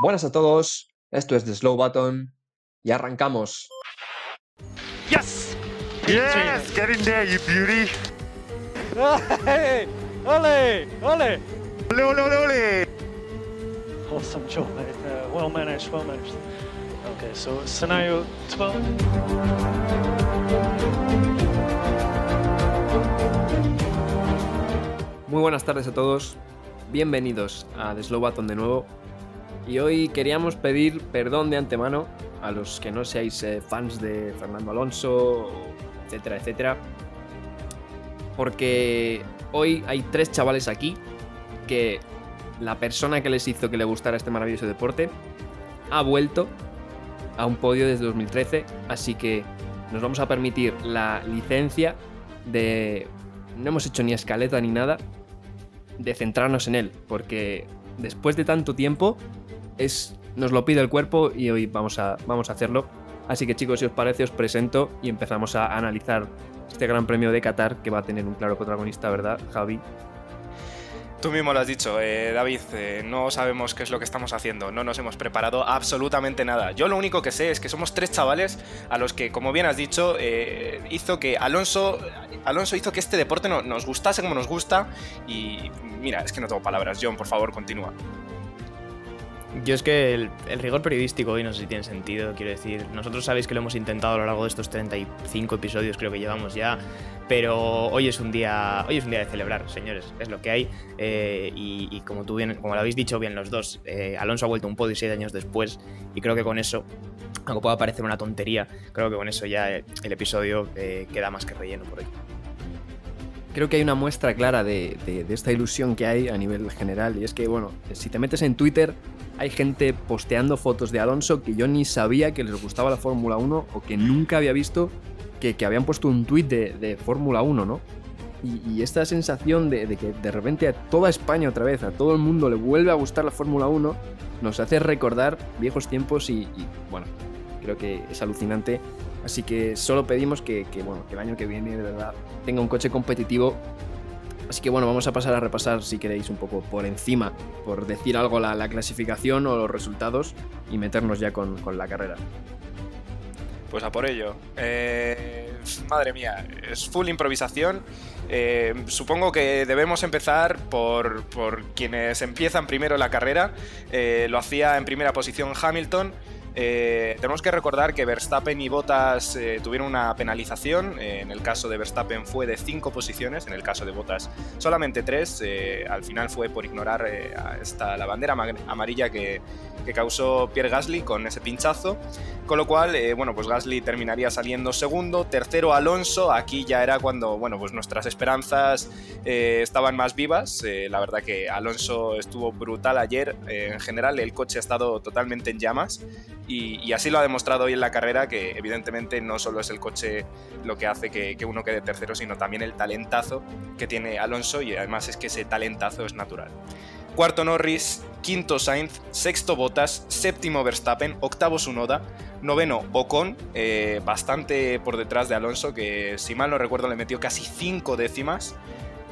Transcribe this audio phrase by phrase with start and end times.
[0.00, 2.32] Buenas a todos, esto es The Slow Button
[2.84, 3.68] y arrancamos.
[5.10, 5.56] Yes!
[6.06, 7.90] Yes, get in there, you beauty.
[9.44, 9.88] Hey!
[10.24, 10.86] Ole!
[11.02, 11.40] Ole!
[11.90, 12.88] Ole, ole, ole, ole.
[14.14, 14.94] Awesome job, mate.
[15.04, 16.36] Uh, well managed, well managed.
[17.16, 18.80] Okay, so scenario 12.
[25.26, 26.36] Muy buenas tardes a todos,
[26.92, 28.86] bienvenidos a The Slow Button de nuevo.
[29.68, 32.06] Y hoy queríamos pedir perdón de antemano
[32.40, 35.50] a los que no seáis eh, fans de Fernando Alonso,
[36.06, 36.76] etcétera, etcétera.
[38.34, 39.20] Porque
[39.52, 40.94] hoy hay tres chavales aquí
[41.66, 42.00] que
[42.60, 45.10] la persona que les hizo que le gustara este maravilloso deporte
[45.90, 46.48] ha vuelto
[47.36, 49.44] a un podio desde 2013, así que
[49.92, 51.94] nos vamos a permitir la licencia
[52.46, 53.06] de...
[53.58, 54.96] No hemos hecho ni escaleta ni nada,
[55.98, 57.66] de centrarnos en él, porque
[57.98, 59.18] después de tanto tiempo
[59.78, 62.86] es, nos lo pide el cuerpo y hoy vamos a, vamos a hacerlo.
[63.28, 66.26] Así que chicos, si os parece, os presento y empezamos a analizar
[66.70, 69.80] este Gran Premio de Qatar que va a tener un claro protagonista, ¿verdad, Javi?
[71.20, 74.32] Tú mismo lo has dicho, eh, David, eh, no sabemos qué es lo que estamos
[74.32, 76.70] haciendo, no nos hemos preparado absolutamente nada.
[76.70, 79.66] Yo lo único que sé es que somos tres chavales a los que, como bien
[79.66, 81.98] has dicho, eh, hizo que Alonso,
[82.44, 84.90] Alonso hizo que este deporte no- nos gustase como nos gusta
[85.26, 87.00] y mira, es que no tengo palabras.
[87.02, 87.92] John, por favor, continúa.
[89.64, 93.24] Yo es que el, rigor periodístico hoy no sé si tiene sentido, quiero decir, nosotros
[93.24, 96.54] sabéis que lo hemos intentado a lo largo de estos 35 episodios creo que llevamos
[96.54, 96.78] ya,
[97.28, 100.50] pero hoy es un día, hoy es un día de celebrar, señores, es lo que
[100.50, 104.46] hay eh, y, como tú bien, como lo habéis dicho bien los dos, eh, Alonso
[104.46, 105.80] ha vuelto un podio seis años después
[106.14, 106.84] y creo que con eso,
[107.44, 111.44] aunque pueda parecer una tontería, creo que con eso ya el episodio eh, queda más
[111.46, 112.06] que relleno por hoy.
[113.54, 117.16] Creo que hay una muestra clara de- de esta ilusión que hay a nivel general
[117.18, 118.94] y es que, bueno, si te metes en Twitter
[119.38, 123.36] hay gente posteando fotos de Alonso que yo ni sabía que les gustaba la Fórmula
[123.36, 124.90] 1 o que nunca había visto
[125.40, 127.80] que, que habían puesto un tweet de, de Fórmula 1, ¿no?
[128.42, 131.90] Y, y esta sensación de, de que de repente a toda España otra vez, a
[131.90, 133.96] todo el mundo le vuelve a gustar la Fórmula 1,
[134.42, 137.06] nos hace recordar viejos tiempos y, y, bueno,
[137.62, 138.80] creo que es alucinante.
[139.24, 142.60] Así que solo pedimos que, que, bueno, que el año que viene de verdad tenga
[142.60, 143.54] un coche competitivo.
[144.48, 147.32] Así que bueno, vamos a pasar a repasar si queréis un poco por encima,
[147.64, 150.34] por decir algo la, la clasificación o los resultados
[150.70, 152.16] y meternos ya con, con la carrera.
[153.70, 154.34] Pues a por ello.
[154.56, 155.52] Eh,
[155.90, 157.82] madre mía, es full improvisación.
[158.30, 163.52] Eh, supongo que debemos empezar por, por quienes empiezan primero la carrera.
[163.92, 166.12] Eh, lo hacía en primera posición Hamilton.
[166.54, 170.98] Eh, tenemos que recordar que Verstappen y Bottas eh, tuvieron una penalización.
[170.98, 174.28] Eh, en el caso de Verstappen fue de 5 posiciones, en el caso de Bottas
[174.58, 175.42] solamente 3.
[175.88, 177.08] al final fue por ignorar
[177.78, 179.40] la bandera ama- amarilla que,
[179.84, 181.96] que causó Pierre Gasly con ese pinchazo.
[182.46, 187.36] Con lo cual, bueno, pues Gasly terminaría saliendo segundo, tercero Alonso, aquí ya era cuando,
[187.36, 188.90] bueno, pues nuestras esperanzas
[189.26, 194.60] estaban más vivas, la verdad que Alonso estuvo brutal ayer, en general el coche ha
[194.60, 196.00] estado totalmente en llamas
[196.48, 199.78] y, así lo ha demostrado hoy en la carrera, que evidentemente no solo es el
[199.78, 200.24] coche
[200.64, 203.42] lo que hace que, que uno quede tercero, sino también el talentazo
[203.76, 206.48] que tiene Alonso y además es que ese talentazo es natural.
[207.14, 212.00] Cuarto Norris, quinto Sainz, sexto Bottas, séptimo Verstappen, octavo Sunoda,
[212.42, 217.18] noveno Ocon, eh, bastante por detrás de Alonso, que si mal no recuerdo le metió
[217.18, 218.54] casi cinco décimas.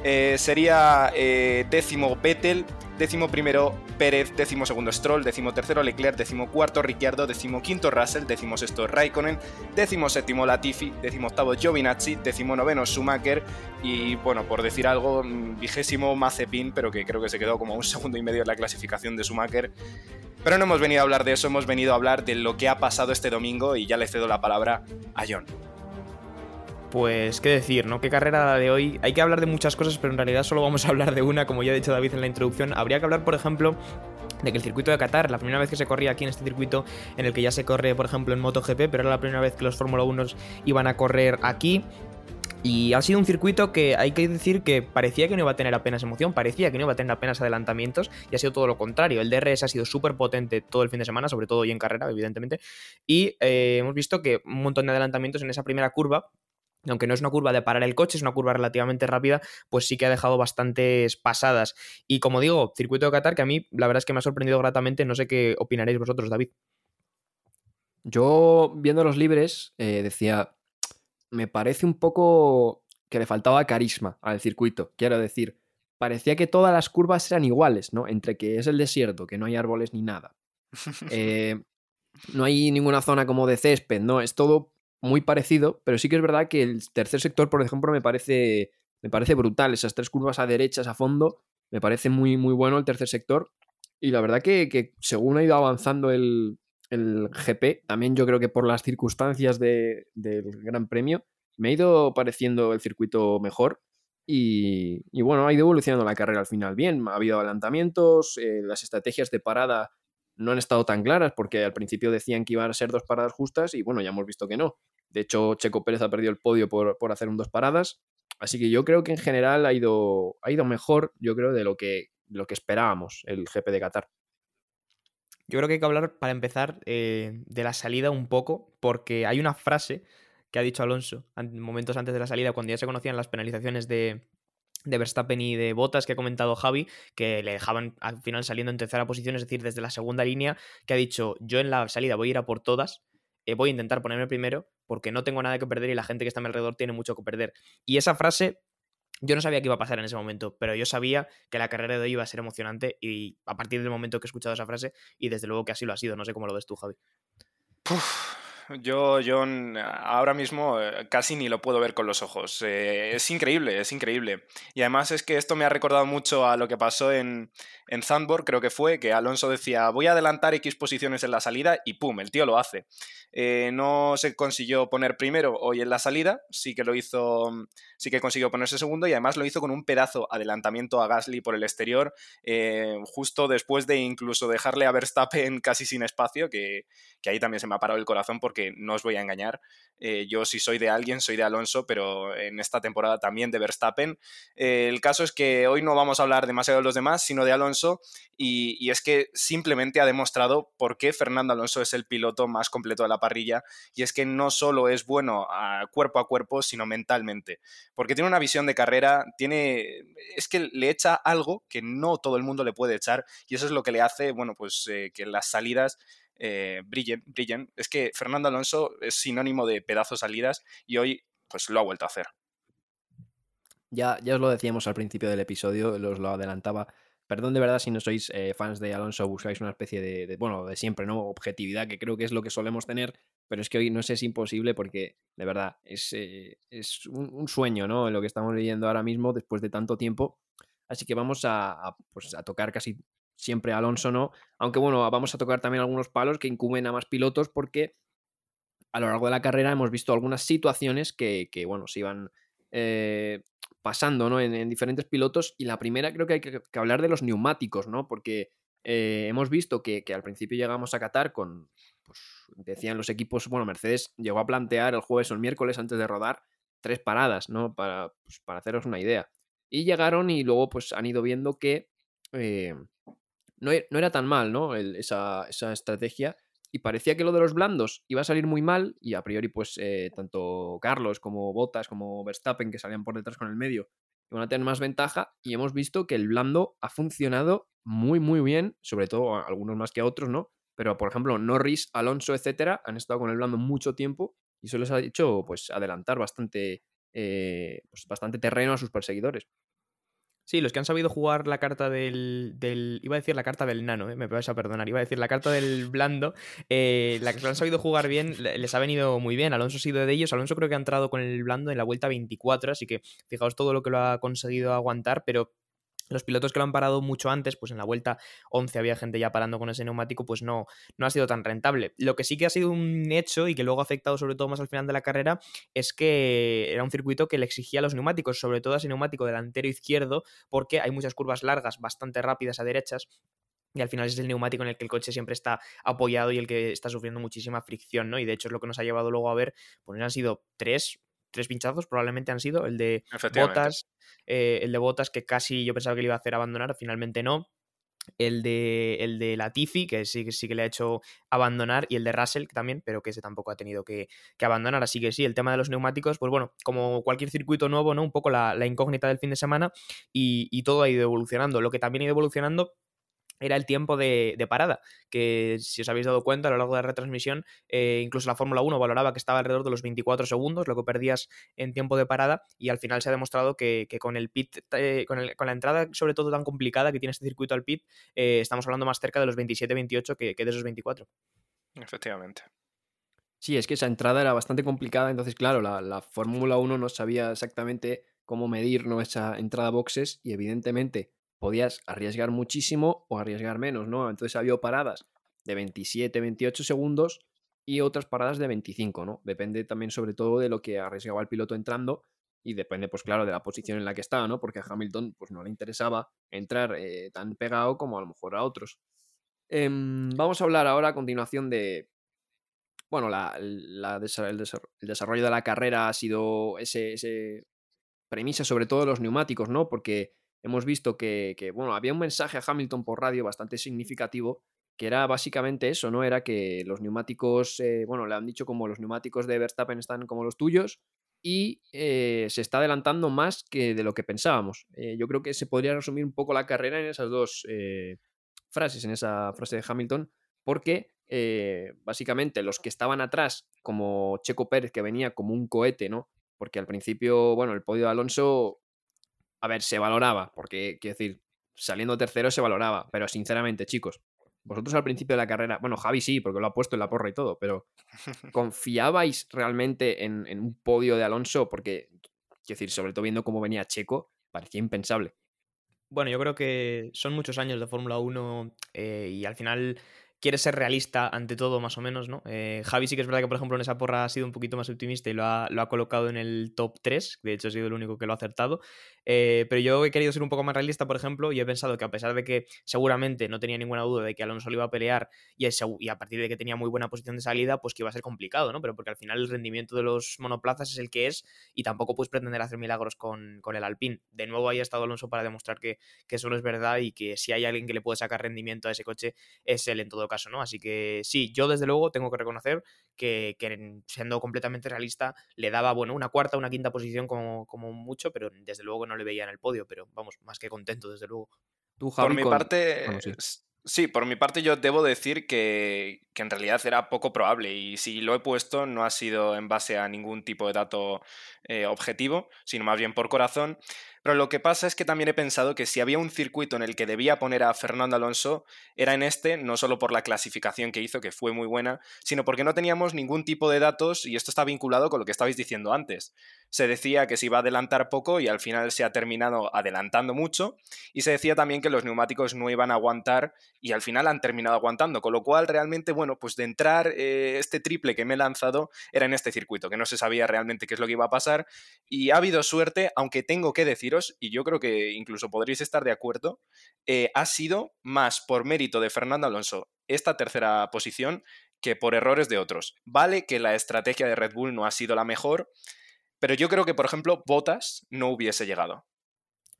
[0.09, 2.63] Eh, sería eh, décimo Vettel,
[2.97, 8.25] décimo primero Pérez, décimo segundo Stroll, décimo tercero Leclerc, décimo cuarto Ricciardo, décimo quinto Russell,
[8.25, 9.37] décimo sexto Raikkonen,
[9.75, 13.43] décimo séptimo Latifi, décimo octavo Giovinazzi, décimo noveno Schumacher
[13.83, 17.75] y bueno, por decir algo, mm, vigésimo Mazepin, pero que creo que se quedó como
[17.75, 19.71] un segundo y medio en la clasificación de Schumacher.
[20.41, 22.69] Pero no hemos venido a hablar de eso, hemos venido a hablar de lo que
[22.69, 24.85] ha pasado este domingo y ya le cedo la palabra
[25.15, 25.45] a John.
[26.91, 27.99] Pues qué decir, ¿no?
[27.99, 28.99] Qué carrera de hoy.
[29.01, 31.45] Hay que hablar de muchas cosas, pero en realidad solo vamos a hablar de una,
[31.45, 32.73] como ya ha dicho David en la introducción.
[32.77, 33.75] Habría que hablar, por ejemplo,
[34.41, 36.45] de que el circuito de Qatar, la primera vez que se corría aquí en este
[36.45, 36.85] circuito,
[37.17, 39.53] en el que ya se corre, por ejemplo, en MotoGP, pero era la primera vez
[39.53, 40.25] que los Fórmula 1
[40.65, 41.83] iban a correr aquí.
[42.63, 45.55] Y ha sido un circuito que hay que decir que parecía que no iba a
[45.55, 48.65] tener apenas emoción, parecía que no iba a tener apenas adelantamientos, y ha sido todo
[48.65, 49.21] lo contrario.
[49.21, 51.79] El DRS ha sido súper potente todo el fin de semana, sobre todo hoy en
[51.79, 52.59] carrera, evidentemente.
[53.05, 56.31] Y eh, hemos visto que un montón de adelantamientos en esa primera curva,
[56.87, 59.87] aunque no es una curva de parar el coche, es una curva relativamente rápida, pues
[59.87, 61.75] sí que ha dejado bastantes pasadas.
[62.07, 64.21] Y como digo, circuito de Qatar, que a mí la verdad es que me ha
[64.21, 66.49] sorprendido gratamente, no sé qué opinaréis vosotros, David.
[68.03, 70.55] Yo, viendo los libres, eh, decía,
[71.29, 74.93] me parece un poco que le faltaba carisma al circuito.
[74.95, 75.59] Quiero decir,
[75.97, 78.07] parecía que todas las curvas eran iguales, ¿no?
[78.07, 80.35] Entre que es el desierto, que no hay árboles ni nada.
[81.11, 81.63] Eh,
[82.33, 84.21] no hay ninguna zona como de césped, ¿no?
[84.21, 84.73] Es todo
[85.07, 88.71] muy parecido, pero sí que es verdad que el tercer sector, por ejemplo, me parece,
[89.01, 89.73] me parece brutal.
[89.73, 93.51] Esas tres curvas a derechas, a fondo, me parece muy, muy bueno el tercer sector.
[93.99, 96.59] Y la verdad que, que según ha ido avanzando el,
[96.89, 101.25] el, GP, también yo creo que por las circunstancias de, del Gran Premio,
[101.57, 103.81] me ha ido pareciendo el circuito mejor.
[104.27, 107.07] Y, y, bueno, ha ido evolucionando la carrera al final bien.
[107.07, 109.91] Ha habido adelantamientos, eh, las estrategias de parada
[110.37, 113.33] no han estado tan claras porque al principio decían que iban a ser dos paradas
[113.33, 114.77] justas y bueno, ya hemos visto que no.
[115.09, 118.01] De hecho, Checo Pérez ha perdido el podio por, por hacer un dos paradas.
[118.39, 121.63] Así que yo creo que en general ha ido, ha ido mejor, yo creo, de
[121.63, 124.09] lo que, lo que esperábamos el GP de Qatar.
[125.47, 129.25] Yo creo que hay que hablar, para empezar, eh, de la salida un poco, porque
[129.25, 130.03] hay una frase
[130.51, 133.87] que ha dicho Alonso momentos antes de la salida, cuando ya se conocían las penalizaciones
[133.87, 134.27] de,
[134.83, 138.71] de Verstappen y de Bottas que ha comentado Javi, que le dejaban al final saliendo
[138.71, 141.87] en tercera posición, es decir, desde la segunda línea, que ha dicho, yo en la
[141.89, 143.03] salida voy a ir a por todas,
[143.45, 146.25] eh, voy a intentar ponerme primero, porque no tengo nada que perder y la gente
[146.25, 147.53] que está a mi alrededor tiene mucho que perder.
[147.85, 148.59] Y esa frase
[149.21, 151.69] yo no sabía qué iba a pasar en ese momento, pero yo sabía que la
[151.69, 154.53] carrera de hoy iba a ser emocionante y a partir del momento que he escuchado
[154.53, 156.65] esa frase, y desde luego que así lo ha sido, no sé cómo lo ves
[156.65, 156.95] tú, Javi.
[158.69, 162.61] Yo, John, ahora mismo eh, casi ni lo puedo ver con los ojos.
[162.61, 164.43] Eh, es increíble, es increíble.
[164.73, 167.49] Y además es que esto me ha recordado mucho a lo que pasó en,
[167.87, 168.01] en
[168.43, 171.93] creo que fue, que Alonso decía, voy a adelantar X posiciones en la salida y
[171.93, 172.19] ¡pum!
[172.19, 172.87] El tío lo hace.
[173.31, 177.67] Eh, no se consiguió poner primero hoy en la salida, sí que lo hizo,
[177.97, 181.39] sí que consiguió ponerse segundo y además lo hizo con un pedazo adelantamiento a Gasly
[181.41, 182.13] por el exterior,
[183.05, 186.85] justo después de incluso dejarle a Verstappen casi sin espacio, que,
[187.21, 189.21] que ahí también se me ha parado el corazón porque que no os voy a
[189.21, 189.61] engañar,
[189.99, 193.59] eh, yo si soy de alguien, soy de Alonso, pero en esta temporada también de
[193.59, 194.19] Verstappen.
[194.55, 197.45] Eh, el caso es que hoy no vamos a hablar demasiado de los demás, sino
[197.45, 198.01] de Alonso,
[198.39, 203.03] y, es que simplemente ha demostrado por qué Fernando Alonso es el piloto más completo
[203.03, 203.63] de la parrilla,
[203.95, 207.59] y es que no solo es bueno a cuerpo a cuerpo, sino mentalmente,
[207.95, 210.03] porque tiene una visión de carrera, tiene,
[210.35, 213.65] es que le echa algo que no todo el mundo le puede echar, y eso
[213.65, 215.97] es lo que le hace, bueno, pues eh, que las salidas
[216.39, 217.71] eh, brillen, brillen.
[217.75, 222.05] Es que Fernando Alonso es sinónimo de pedazos salidas y hoy pues lo ha vuelto
[222.05, 222.27] a hacer.
[223.89, 226.87] Ya, ya os lo decíamos al principio del episodio, os lo adelantaba.
[227.27, 230.65] Perdón de verdad si no sois eh, fans de Alonso, buscáis una especie de, bueno,
[230.65, 231.19] de siempre, ¿no?
[231.25, 233.19] Objetividad, que creo que es lo que solemos tener,
[233.49, 237.47] pero es que hoy no sé, es imposible porque, de verdad, es, eh, es un,
[237.49, 238.09] sueño, ¿no?
[238.09, 240.39] Lo que estamos viviendo ahora mismo después de tanto tiempo.
[240.87, 242.97] Así que vamos a, pues, a tocar casi
[243.37, 244.31] siempre Alonso no.
[244.57, 247.95] Aunque bueno, vamos a tocar también algunos palos que incumben a más pilotos porque
[248.91, 252.31] a lo largo de la carrera hemos visto algunas situaciones que, bueno, se iban
[252.71, 253.43] eh,
[253.81, 254.41] pasando ¿no?
[254.41, 255.55] en, diferentes pilotos.
[255.57, 258.07] Y la primera creo que hay que, hablar de los neumáticos, ¿no?
[258.07, 258.51] Porque
[258.83, 261.69] eh, hemos visto que, al principio llegamos a Qatar con,
[262.03, 262.19] pues,
[262.55, 266.07] decían los equipos, bueno, Mercedes llegó a plantear el jueves o el miércoles antes de
[266.07, 266.41] rodar
[266.81, 267.75] tres paradas, ¿no?
[267.75, 269.29] Para, pues, para haceros una idea.
[269.69, 271.89] Y llegaron y luego pues han ido viendo que
[272.31, 272.73] eh,
[273.59, 274.75] no, e, no era tan mal, ¿no?
[274.75, 276.37] esa, esa, estrategia.
[276.71, 278.95] Y parecía que lo de los blandos iba a salir muy mal.
[278.99, 283.37] Y a priori, pues, eh, tanto Carlos como Bottas como Verstappen, que salían por detrás
[283.37, 283.89] con el medio,
[284.31, 285.33] iban a tener más ventaja.
[285.41, 288.75] Y hemos visto que el blando ha funcionado muy, muy bien.
[288.81, 290.51] Sobre todo algunos más que otros, ¿no?
[290.75, 294.35] Pero, por ejemplo, Norris, Alonso, etcétera, han estado con el blando mucho tiempo.
[294.61, 296.83] Y eso les ha hecho, pues, adelantar bastante,
[297.13, 299.47] eh, pues, bastante terreno a sus perseguidores.
[300.47, 303.01] Sí, los que han sabido jugar la carta del.
[303.03, 304.87] iba a decir la carta del nano, eh, me vais a perdonar.
[304.87, 306.35] Iba a decir la carta del blando.
[306.69, 309.51] Eh, la que han sabido jugar bien, les ha venido muy bien.
[309.51, 310.31] Alonso ha sido de ellos.
[310.31, 313.57] Alonso creo que ha entrado con el blando en la vuelta 24, así que fijaos
[313.57, 315.51] todo lo que lo ha conseguido aguantar, pero
[316.09, 318.17] los pilotos que lo han parado mucho antes, pues en la vuelta
[318.51, 320.65] 11 había gente ya parando con ese neumático, pues no,
[320.97, 321.93] no ha sido tan rentable.
[321.97, 324.47] Lo que sí que ha sido un hecho y que luego ha afectado sobre todo
[324.47, 325.39] más al final de la carrera
[325.73, 329.67] es que era un circuito que le exigía los neumáticos, sobre todo ese neumático delantero
[329.67, 333.07] izquierdo, porque hay muchas curvas largas, bastante rápidas a derechas,
[333.73, 336.37] y al final es el neumático en el que el coche siempre está apoyado y
[336.37, 338.19] el que está sufriendo muchísima fricción, ¿no?
[338.19, 339.53] Y de hecho es lo que nos ha llevado luego a ver,
[339.85, 340.99] pues han sido tres,
[341.31, 343.03] tres pinchazos probablemente han sido, el de
[343.35, 343.87] Botas,
[344.25, 347.23] eh, el de Botas que casi yo pensaba que le iba a hacer abandonar, finalmente
[347.23, 347.47] no.
[348.17, 352.05] El de, el de Latifi, que sí, sí que le ha hecho abandonar, y el
[352.05, 354.07] de Russell también, pero que ese tampoco ha tenido que,
[354.39, 354.81] abandonar.
[354.81, 358.03] Así que sí, el tema de los neumáticos, pues bueno, como cualquier circuito nuevo, ¿no?
[358.03, 359.73] Un poco la, incógnita del fin de semana
[360.13, 361.59] y, y todo ha ido evolucionando.
[361.59, 362.75] Lo que también ha ido evolucionando
[363.39, 364.79] era el tiempo de, de, parada,
[365.09, 368.35] que si os habéis dado cuenta a lo largo de la retransmisión, eh, incluso la
[368.35, 371.97] Fórmula 1 valoraba que estaba alrededor de los 24 segundos, lo que perdías en tiempo
[371.97, 375.19] de parada, y al final se ha demostrado que, que con el pit, eh, con,
[375.19, 377.83] el, con, la entrada sobre todo tan complicada que tiene este circuito al pit,
[378.15, 381.07] eh, estamos hablando más cerca de los 27-28 que, que de esos 24.
[381.75, 382.43] Efectivamente.
[383.39, 386.89] Sí, es que esa entrada era bastante complicada, entonces claro, la, la Fórmula 1 no
[386.89, 388.99] sabía exactamente cómo medir ¿no?
[388.99, 394.09] esa entrada a boxes y evidentemente podías arriesgar muchísimo o arriesgar menos, ¿no?
[394.09, 395.05] Entonces había paradas
[395.45, 397.19] de 27, 28 segundos
[397.65, 399.21] y otras paradas de 25, ¿no?
[399.23, 402.03] Depende también sobre todo de lo que arriesgaba el piloto entrando
[402.43, 404.39] y depende, pues claro, de la posición en la que estaba, ¿no?
[404.39, 408.35] Porque a Hamilton pues no le interesaba entrar eh, tan pegado como a lo mejor
[408.35, 408.79] a otros.
[409.49, 411.89] Eh, vamos a hablar ahora a continuación de...
[412.89, 414.37] Bueno, la, la, el,
[414.79, 417.45] desarrollo de la carrera ha sido ese, ese
[418.09, 419.67] premisa sobre todo de los neumáticos, ¿no?
[419.67, 420.13] Porque
[420.43, 424.41] hemos visto que, que, bueno, había un mensaje a Hamilton por radio bastante significativo,
[424.77, 426.03] que era básicamente eso, ¿no?
[426.03, 430.05] Era que los neumáticos, eh, bueno, le han dicho como los neumáticos de Verstappen están
[430.05, 430.79] como los tuyos
[431.23, 434.67] y eh, se está adelantando más que de lo que pensábamos.
[434.73, 437.45] Eh, yo creo que se podría resumir un poco la carrera en esas dos
[438.49, 440.11] frases, en esa frase de Hamilton,
[440.43, 440.91] porque
[441.83, 446.09] básicamente los que estaban atrás, como Checo Pérez, que venía como un cohete, ¿no?
[446.37, 448.59] Porque al principio, bueno, el podio de Alonso
[449.41, 451.21] a ver, se valoraba, porque, quiero decir,
[451.55, 454.01] saliendo tercero se valoraba, pero sinceramente, chicos,
[454.43, 456.89] vosotros al principio de la carrera, bueno, Javi sí, porque lo ha puesto en la
[456.89, 457.67] porra y todo, pero
[458.31, 461.49] ¿confiabais realmente en, en un podio de Alonso?
[461.49, 461.89] Porque,
[462.45, 465.15] quiero decir, sobre todo viendo cómo venía Checo, parecía impensable.
[465.89, 469.79] Bueno, yo creo que son muchos años de Fórmula 1 eh, y al final
[470.19, 472.23] quiere ser realista ante todo, más o menos, ¿no?
[472.25, 474.31] Eh, Javi sí que es verdad que, por ejemplo, en esa porra ha sido un
[474.31, 477.49] poquito más optimista y lo ha, lo ha colocado en el top 3, de hecho
[477.49, 478.59] ha sido el único que lo ha acertado,
[479.05, 481.77] eh, pero yo he querido ser un poco más realista, por ejemplo, y he pensado
[481.77, 484.65] que a pesar de que seguramente no tenía ninguna duda de que Alonso lo iba
[484.65, 487.83] a pelear y, a partir de que tenía muy buena posición de salida, pues que
[487.83, 488.59] iba a ser complicado, ¿no?
[488.61, 491.95] Pero porque al final el rendimiento de los monoplazas es el que es y tampoco
[491.95, 494.01] puedes pretender hacer milagros con, con el Alpine.
[494.11, 496.91] De nuevo ahí ha estado Alonso para demostrar que, que eso no es verdad y
[496.91, 499.89] que si hay alguien que le puede sacar rendimiento a ese coche es él en
[499.89, 500.41] todo caso, ¿no?
[500.41, 502.63] Así que sí, yo desde luego tengo que reconocer
[502.95, 507.71] que, que siendo completamente realista le daba, bueno, una cuarta, una quinta posición como, como
[507.73, 510.49] mucho, pero desde luego que no le veía en el podio, pero vamos, más que
[510.49, 511.29] contento desde luego.
[511.77, 512.31] Tú, Javi, por mi con...
[512.31, 513.11] parte, bueno, sí.
[513.65, 513.87] sí.
[513.87, 518.01] por mi parte yo debo decir que, que, en realidad era poco probable y si
[518.01, 521.01] lo he puesto no ha sido en base a ningún tipo de dato
[521.43, 523.59] eh, objetivo, sino más bien por corazón.
[524.07, 526.61] Pero lo que pasa es que también he pensado que si había un circuito en
[526.61, 528.45] el que debía poner a Fernando Alonso,
[528.77, 532.23] era en este, no solo por la clasificación que hizo, que fue muy buena, sino
[532.23, 535.35] porque no teníamos ningún tipo de datos y esto está vinculado con lo que estabais
[535.35, 536.13] diciendo antes.
[536.49, 540.13] Se decía que se iba a adelantar poco y al final se ha terminado adelantando
[540.13, 540.57] mucho
[540.93, 544.21] y se decía también que los neumáticos no iban a aguantar y al final han
[544.21, 548.13] terminado aguantando, con lo cual realmente, bueno, pues de entrar eh, este triple que me
[548.13, 550.93] he lanzado era en este circuito, que no se sabía realmente qué es lo que
[550.93, 551.45] iba a pasar
[551.89, 555.83] y ha habido suerte, aunque tengo que deciros y yo creo que incluso podréis estar
[555.83, 556.39] de acuerdo,
[556.85, 561.23] eh, ha sido más por mérito de Fernando Alonso esta tercera posición
[561.61, 562.75] que por errores de otros.
[562.85, 565.49] Vale que la estrategia de Red Bull no ha sido la mejor,
[566.19, 568.85] pero yo creo que, por ejemplo, Bottas no hubiese llegado.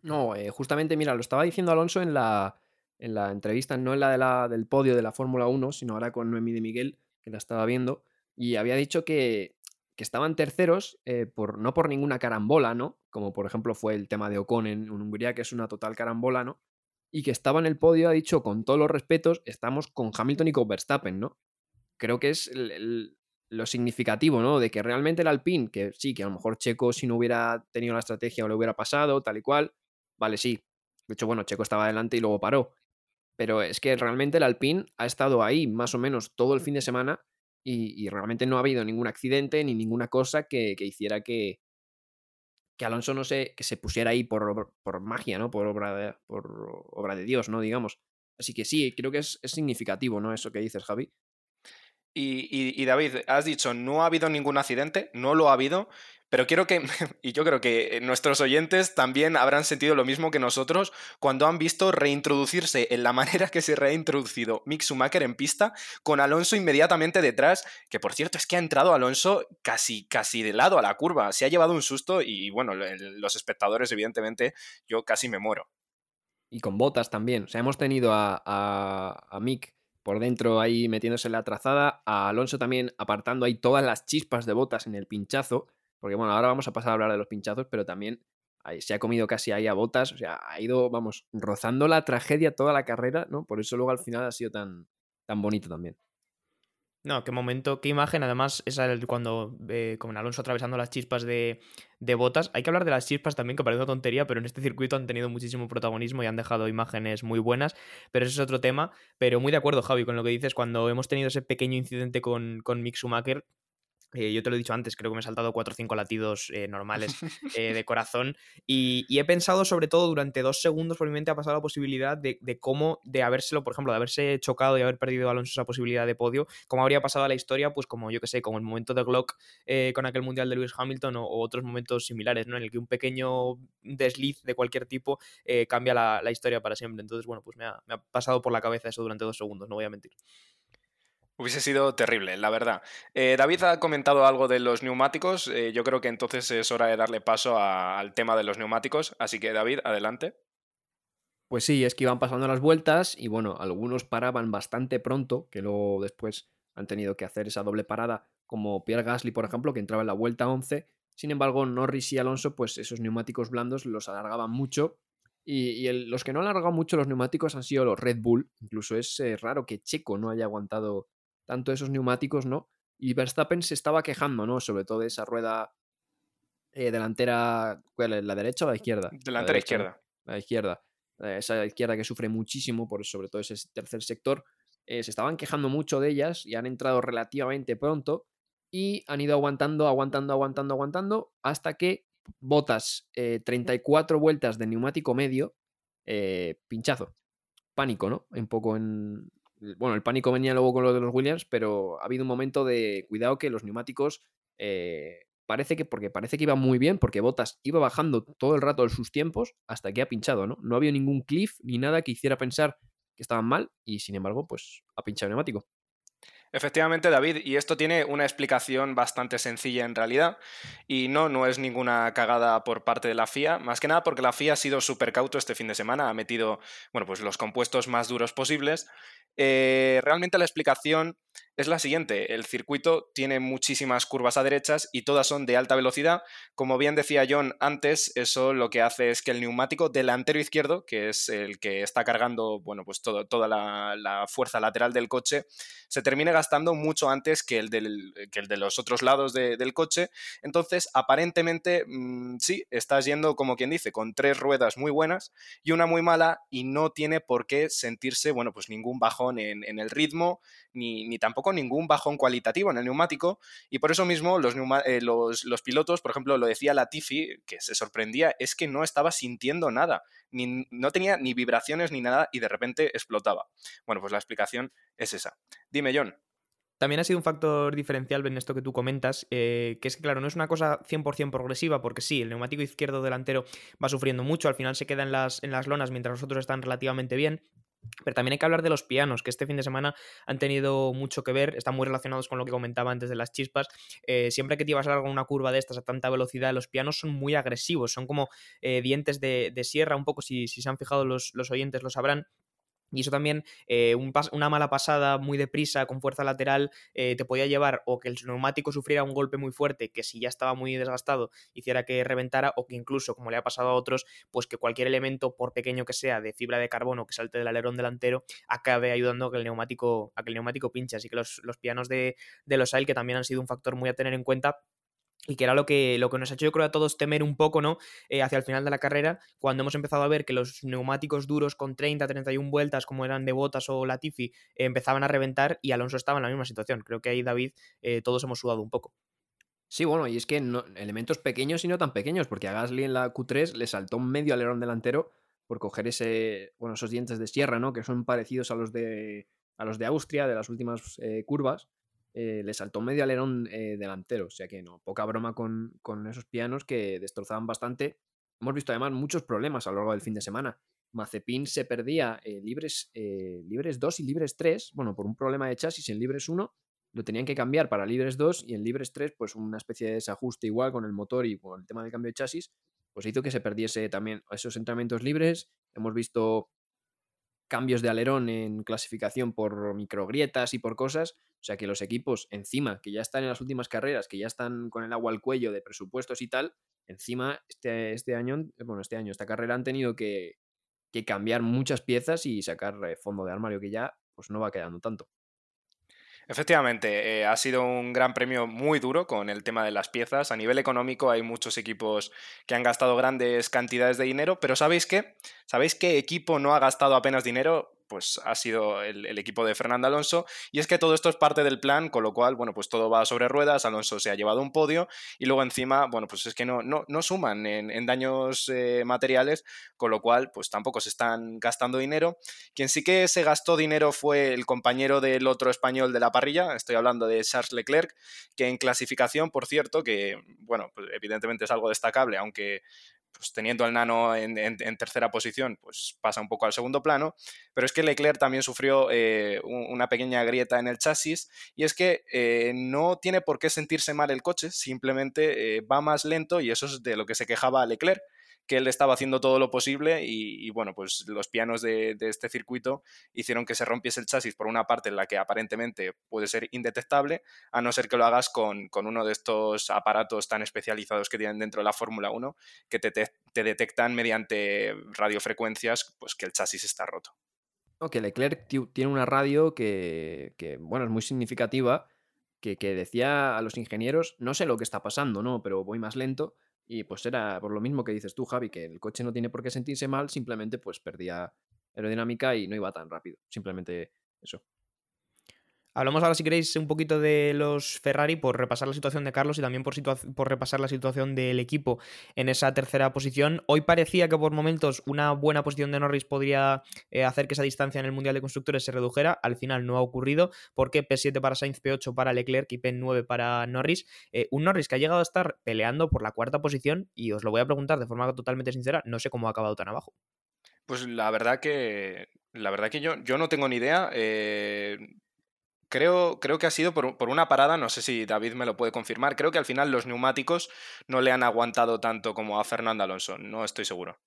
[0.02, 2.60] No, eh, justamente, mira, lo estaba diciendo Alonso en la,
[3.00, 5.94] en la entrevista, no en la, de la del podio de la Fórmula 1, sino
[5.94, 8.04] ahora con Noemí de Miguel, que la estaba viendo,
[8.36, 9.58] y había dicho que
[9.98, 13.00] que estaban terceros eh, por, no por ninguna carambola, ¿no?
[13.10, 16.44] Como por ejemplo fue el tema de Ocon en, Hungría, que es una total carambola,
[16.44, 16.62] ¿no?
[17.12, 20.48] Y que estaba en el podio, ha dicho, con todos los respetos, estamos con Hamilton
[20.48, 21.40] y con Verstappen, ¿no?
[21.98, 23.17] Creo que es el,
[23.50, 24.60] lo significativo, ¿no?
[24.60, 27.66] De que realmente el Alpine, que sí, que a lo mejor Checo si no hubiera
[27.72, 29.74] tenido la estrategia o le hubiera pasado, tal y cual,
[30.20, 30.60] vale, sí.
[31.08, 32.74] De hecho, bueno, Checo estaba adelante y luego paró.
[33.38, 36.74] Pero es que realmente el Alpine ha estado ahí más o menos todo el fin
[36.74, 37.22] de semana
[37.64, 41.60] y, realmente no ha habido ningún accidente ni ninguna cosa que, que hiciera que,
[42.78, 45.52] que Alonso no se, que se pusiera ahí por, por magia, ¿no?
[45.52, 47.60] Por obra, de, por obra de Dios, ¿no?
[47.60, 48.00] Digamos.
[48.40, 50.34] Así que sí, creo que es, es significativo, ¿no?
[50.34, 51.12] Eso que dices, Javi.
[52.20, 55.88] Y, David, has dicho, no ha habido ningún accidente, no lo ha habido,
[56.30, 56.82] pero quiero que,
[57.22, 61.60] y yo creo que nuestros oyentes también habrán sentido lo mismo que nosotros cuando han
[61.60, 67.22] visto reintroducirse en la manera que se reintroducido Mick Schumacher en pista con Alonso inmediatamente
[67.22, 70.96] detrás, que por cierto es que ha entrado Alonso casi, casi de lado a la
[70.96, 74.56] curva, se ha llevado un susto y bueno, los espectadores evidentemente
[74.88, 75.70] yo casi me muero.
[76.50, 79.77] Y con botas también, o sea, hemos tenido a, a Mick
[80.08, 84.46] por dentro ahí metiéndose en la trazada, a Alonso también apartando ahí todas las chispas
[84.46, 85.68] de botas en el pinchazo,
[86.00, 88.24] porque bueno, ahora vamos a pasar a hablar de los pinchazos, pero también
[88.80, 92.56] se ha comido casi ahí a botas, o sea, ha ido, vamos, rozando la tragedia
[92.56, 93.44] toda la carrera, ¿no?
[93.44, 94.88] Por eso luego al final ha sido tan,
[95.26, 95.98] tan bonito también.
[97.08, 98.22] No, qué momento, qué imagen.
[98.24, 101.62] Además, es el, cuando eh, con Alonso atravesando las chispas de,
[102.02, 102.52] de, botas.
[102.54, 104.98] Hay que hablar de las chispas también, que parece una tontería, pero en este circuito
[104.98, 107.76] han tenido muchísimo protagonismo y han dejado imágenes muy buenas.
[108.12, 108.92] Pero eso es otro tema.
[109.18, 110.54] Pero muy de acuerdo, Javi, con lo que dices.
[110.54, 113.46] Cuando hemos tenido ese pequeño incidente con, con Mick Schumacher,
[114.14, 115.96] eh, yo te lo he dicho antes, creo que me he saltado 4 o 5
[115.96, 117.16] latidos eh, normales
[117.58, 118.38] eh, de corazón.
[118.66, 121.62] Y, y, he pensado, sobre todo, durante dos segundos, por mi mente ha pasado la
[121.62, 125.32] posibilidad de, de, cómo, de habérselo, por ejemplo, de haberse chocado y haber perdido a
[125.32, 128.28] Alonso esa posibilidad de podio, cómo habría pasado a la historia, pues como yo que
[128.28, 129.36] sé, como el momento de Glock
[129.94, 132.58] con aquel mundial de Lewis Hamilton o, o, otros momentos similares, ¿no?
[132.58, 135.20] En el que un pequeño desliz de cualquier tipo
[135.68, 137.02] cambia la, la, historia para siempre.
[137.02, 139.68] Entonces, bueno, pues me ha, me ha pasado por la cabeza eso durante dos segundos,
[139.68, 140.14] no voy a mentir.
[141.40, 142.82] Hubiese sido terrible, la verdad.
[143.14, 145.48] Eh, David ha comentado algo de los neumáticos.
[145.48, 149.16] Eh, yo creo que entonces es hora de darle paso al tema de los neumáticos.
[149.20, 150.36] Así que, David, adelante.
[151.48, 155.62] Pues sí, es que iban pasando las vueltas y bueno, algunos paraban bastante pronto, que
[155.62, 159.80] luego después han tenido que hacer esa doble parada, como Pierre Gasly, por ejemplo, que
[159.80, 160.90] entraba en la vuelta 11.
[161.16, 164.98] Sin embargo, Norris y Alonso, pues esos neumáticos blandos los alargaban mucho.
[165.46, 168.50] Y, los que no han alargado mucho los neumáticos han sido los Red Bull.
[168.60, 171.08] Incluso es eh, raro que Checo no haya aguantado
[171.48, 172.70] tanto esos neumáticos, ¿no?
[173.00, 174.60] Y Verstappen se estaba quejando, ¿no?
[174.60, 175.74] Sobre todo de esa rueda
[176.74, 178.24] eh, delantera, ¿cuál es?
[178.24, 179.10] ¿La derecha o la izquierda?
[179.10, 180.02] Delantera la derecha, izquierda.
[180.26, 180.32] ¿no?
[180.34, 180.84] La izquierda.
[181.20, 184.44] Eh, esa izquierda que sufre muchísimo, por sobre todo ese tercer sector.
[184.86, 188.26] Eh, se estaban quejando mucho de ellas y han entrado relativamente pronto
[188.72, 192.06] y han ido aguantando, aguantando, aguantando, aguantando hasta que
[192.40, 195.56] botas 34 vueltas de neumático medio,
[196.68, 197.16] pinchazo.
[197.74, 198.28] Pánico, ¿no?
[198.32, 199.30] Un poco en,
[199.78, 202.66] bueno, el pánico venía luego con lo de los Williams, pero ha habido un momento
[202.66, 204.24] de cuidado que los neumáticos
[204.58, 208.62] eh, parece que, porque parece que iba muy bien, porque Botas iba bajando todo el
[208.62, 210.58] rato sus tiempos hasta que ha pinchado, ¿no?
[210.62, 212.78] No había ningún cliff ni nada que hiciera pensar
[213.16, 215.66] que estaban mal y sin embargo, pues ha pinchado el neumático.
[216.54, 220.38] Efectivamente, David, y esto tiene una explicación bastante sencilla en realidad,
[220.88, 224.22] y no, no es ninguna cagada por parte de la FIA, más que nada porque
[224.22, 226.62] la FIA ha sido súper cauto este fin de semana, ha metido,
[226.94, 228.88] bueno, pues los compuestos más duros posibles.
[229.38, 231.16] Eh, realmente la explicación
[231.58, 232.36] es la siguiente.
[232.36, 236.22] El circuito tiene muchísimas curvas a derechas y todas son de alta velocidad.
[236.54, 240.86] Como bien decía John antes, eso lo que hace es que el neumático delantero izquierdo,
[240.86, 245.46] que es el que está cargando bueno, pues todo, toda la, fuerza lateral del coche,
[245.88, 249.58] se termine gastando mucho antes que el, del, que el de los otros lados de,
[249.58, 250.10] del coche.
[250.44, 255.72] Entonces, aparentemente, mmm, sí, estás yendo, como quien dice, con tres ruedas muy buenas y
[255.72, 259.90] una muy mala y no tiene por qué sentirse, bueno, pues ningún bajón en, el
[259.90, 260.42] ritmo,
[260.74, 265.02] ni, ni tampoco ningún bajón cualitativo en el neumático y por eso mismo los, eh,
[265.02, 269.12] los, los, pilotos, por ejemplo, lo decía Latifi, que se sorprendía, es que no estaba
[269.12, 273.50] sintiendo nada, ni, no tenía ni vibraciones ni nada y de repente explotaba.
[273.86, 275.38] Bueno, pues la explicación es esa.
[275.70, 276.16] Dime, John.
[276.78, 280.04] También ha sido un factor diferencial en esto que tú comentas, eh, que es que,
[280.04, 283.44] claro, no es una cosa 100% progresiva, porque sí, el neumático izquierdo delantero
[283.84, 286.40] va sufriendo mucho, al final se queda en las, en las lonas mientras los otros
[286.40, 287.42] están relativamente bien,
[288.04, 289.96] pero también hay que hablar de los pianos, que este fin de semana
[290.26, 293.32] han tenido mucho que ver, están muy relacionados con lo que comentaba antes de las
[293.32, 293.68] chispas.
[294.06, 296.68] Eh, siempre que te ibas a largo una curva de estas a tanta velocidad, los
[296.68, 298.30] pianos son muy agresivos, son como
[298.62, 301.90] eh, dientes de, sierra, un poco, si, si se han fijado los, los oyentes lo
[301.90, 302.28] sabrán.
[302.92, 307.26] Y eso también, eh, un una mala pasada muy deprisa, con fuerza lateral, eh, te
[307.26, 310.54] podía llevar o que el neumático sufriera un golpe muy fuerte, que si ya estaba
[310.56, 314.48] muy desgastado, hiciera que reventara, o que incluso, como le ha pasado a otros, pues
[314.48, 317.78] que cualquier elemento, por pequeño que sea, de fibra de carbono que salte del alerón
[317.78, 320.98] delantero, acabe ayudando a que el neumático, que el neumático pinche.
[320.98, 323.76] Así que los, los pianos de, de los AIL, que también han sido un factor
[323.76, 324.58] muy a tener en cuenta,
[325.28, 327.22] y que era lo que, lo que nos ha hecho yo creo a todos temer
[327.22, 327.78] un poco, ¿no?
[328.10, 331.28] Eh, hacia el final de la carrera, cuando hemos empezado a ver que los neumáticos
[331.28, 335.72] duros con 30, 31 vueltas, como eran de Botas o Latifi, empezaban a reventar y
[335.72, 336.82] Alonso estaba en la misma situación.
[336.82, 337.52] Creo que ahí, David,
[337.82, 338.94] eh, todos hemos sudado un poco.
[339.68, 342.86] Sí, bueno, y es que no, elementos pequeños y no tan pequeños, porque a Gasly
[342.86, 345.12] en la Q3 le saltó medio alerón delantero
[345.46, 347.74] por coger ese, bueno, esos dientes de sierra, ¿no?
[347.74, 349.28] Que son parecidos a los de,
[349.58, 351.68] a los de Austria, de las últimas eh, curvas
[352.20, 354.26] eh, le saltó medio alerón eh, delantero.
[354.26, 358.00] O sea que no, poca broma con, con, esos pianos que destrozaban bastante.
[358.42, 360.60] Hemos visto además muchos problemas a lo largo del fin de semana.
[360.94, 365.58] Mazepin se perdía eh, libres, libres 2 y libres 3, bueno, por un problema de
[365.58, 366.56] chasis en libres 1,
[366.94, 369.94] lo tenían que cambiar para libres 2 y en libres 3, pues una especie de
[369.94, 372.52] desajuste igual con el motor y con el tema del cambio de chasis,
[372.94, 375.52] pues hizo que se perdiese también esos entrenamientos libres.
[375.76, 376.50] Hemos visto
[377.48, 381.18] cambios de alerón en clasificación por microgrietas y por cosas.
[381.40, 384.28] O sea que los equipos, encima, que ya están en las últimas carreras, que ya
[384.28, 386.56] están con el agua al cuello de presupuestos y tal,
[386.88, 390.36] encima este, este año, bueno, este año, esta carrera han tenido que,
[390.92, 394.52] que cambiar muchas piezas y sacar eh, fondo de armario que ya pues no va
[394.52, 395.08] quedando tanto.
[396.30, 400.32] Efectivamente, eh, ha sido un gran premio muy duro con el tema de las piezas.
[400.32, 402.12] A nivel económico hay muchos equipos
[402.46, 405.16] que han gastado grandes cantidades de dinero, pero ¿sabéis qué?
[405.46, 407.77] ¿Sabéis qué equipo no ha gastado apenas dinero?
[407.88, 410.26] Pues ha sido el, equipo de Fernando Alonso.
[410.52, 412.90] Y es que todo esto es parte del plan, con lo cual, bueno, pues todo
[412.90, 416.36] va sobre ruedas, Alonso se ha llevado un podio y luego encima, bueno, pues es
[416.36, 419.46] que no, no, no suman en, daños eh, materiales,
[419.78, 422.18] con lo cual, pues tampoco se están gastando dinero.
[422.54, 426.56] Quien sí que se gastó dinero fue el compañero del otro español de la parrilla,
[426.56, 427.96] estoy hablando de Charles Leclerc,
[428.36, 432.62] que en clasificación, por cierto, que, bueno, pues evidentemente es algo destacable, aunque
[433.12, 437.16] pues teniendo al Nano en, tercera posición, pues pasa un poco al segundo plano.
[437.54, 441.74] Pero es que Leclerc también sufrió eh, una pequeña grieta en el chasis y es
[441.74, 446.42] que eh, no tiene por qué sentirse mal el coche, simplemente eh, va más lento
[446.42, 448.02] y eso es de lo que se quejaba Leclerc
[448.48, 452.82] que él estaba haciendo todo lo posible y, bueno, pues los pianos de, este circuito
[453.14, 456.48] hicieron que se rompiese el chasis por una parte en la que aparentemente puede ser
[456.52, 461.18] indetectable, a no ser que lo hagas con, uno de estos aparatos tan especializados que
[461.18, 462.36] tienen dentro de la Fórmula 1
[462.70, 467.12] que te, detectan mediante radiofrecuencias pues que el chasis está roto.
[467.80, 471.88] Ok, Leclerc tiene una radio que, bueno, es muy significativa,
[472.40, 475.44] que, que decía a los ingenieros, no sé lo que está pasando, ¿no?
[475.44, 476.36] Pero voy más lento
[476.68, 479.30] y pues era por lo mismo que dices tú, Javi, que el coche no tiene
[479.30, 481.34] por qué sentirse mal, simplemente pues perdía
[481.76, 483.18] aerodinámica y no iba tan rápido.
[483.30, 484.44] Simplemente eso.
[485.78, 489.38] Hablamos ahora, si queréis, un poquito de los Ferrari por repasar la situación de Carlos
[489.38, 489.76] y también por,
[490.16, 491.78] por repasar la situación del equipo
[492.16, 493.44] en esa tercera posición.
[493.46, 497.44] Hoy parecía que por momentos una buena posición de Norris podría eh, hacer que esa
[497.44, 499.20] distancia en el Mundial de Constructores se redujera.
[499.22, 503.46] Al final no ha ocurrido porque P7 para Sainz, P8 para Leclerc y P9 para
[503.46, 503.86] Norris.
[504.12, 507.24] Eh, un Norris que ha llegado a estar peleando por la cuarta posición y os
[507.24, 509.94] lo voy a preguntar de forma totalmente sincera, no sé cómo ha acabado tan abajo.
[510.66, 513.92] Pues la verdad que la verdad que yo, yo no tengo ni idea.
[513.94, 514.80] Eh,
[515.70, 518.56] Creo, creo, que ha sido por, por, una parada, no sé si David me lo
[518.56, 520.50] puede confirmar, creo que al final los neumáticos
[520.88, 524.00] no le han aguantado tanto como a Fernando Alonso, no estoy seguro.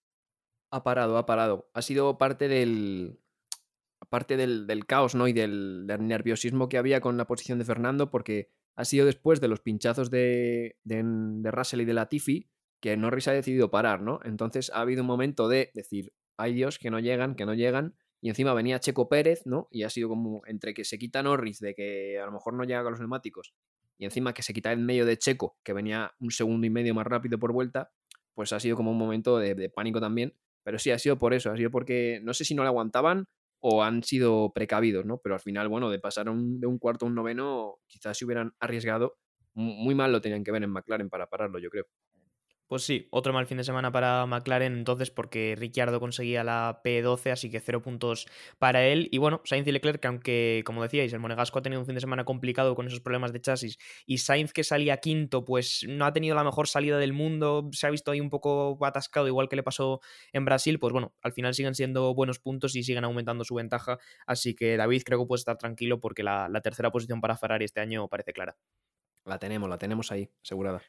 [0.71, 1.69] Ha parado, ha parado.
[1.75, 3.21] Ha sido parte del,
[4.09, 5.29] parte del, del caos ¿no?
[5.29, 9.49] y del, nerviosismo que había con la posición de Fernando, porque ha sido después de
[9.49, 14.21] los pinchazos de, de, de Russell y de Latifi que Norris ha decidido parar, ¿no?
[14.25, 17.95] Entonces ha habido un momento de decir, ay Dios, que no llegan, que no llegan,
[18.21, 19.69] y encima venía Checo Pérez, ¿no?
[19.71, 22.65] Y ha sido como entre que se quita Norris de que a lo mejor no
[22.65, 23.55] llega con los neumáticos
[24.01, 26.95] y encima que se quita en medio de Checo, que venía un segundo y medio
[26.95, 27.91] más rápido por vuelta,
[28.35, 30.35] pues ha sido como un momento de, pánico también.
[30.63, 33.27] Pero sí, ha sido por eso, ha sido porque no sé si no le aguantaban
[33.59, 35.19] o han sido precavidos, ¿no?
[35.19, 38.55] Pero al final, bueno, de pasar de un cuarto a un noveno, quizás se hubieran
[38.59, 39.19] arriesgado.
[39.53, 41.87] Muy mal lo tenían que ver en McLaren para pararlo, yo creo.
[42.71, 47.33] Pues sí, otro mal fin de semana para McLaren entonces porque Ricciardo conseguía la P12,
[47.33, 48.29] así que cero puntos
[48.61, 49.09] para él.
[49.11, 52.01] Y bueno, Sainz y Leclerc, aunque como decíais, el Monegasco ha tenido un fin de
[52.01, 56.13] semana complicado con esos problemas de chasis y Sainz que salía quinto, pues no ha
[56.13, 59.57] tenido la mejor salida del mundo, se ha visto ahí un poco atascado igual que
[59.57, 60.01] le pasó
[60.33, 63.99] en Brasil, pues bueno, al final siguen siendo buenos puntos y siguen aumentando su ventaja.
[64.27, 67.65] Así que David creo que puede estar tranquilo porque la, la tercera posición para Ferrari
[67.65, 68.57] este año parece clara.
[69.25, 70.81] La tenemos, la tenemos ahí, asegurada.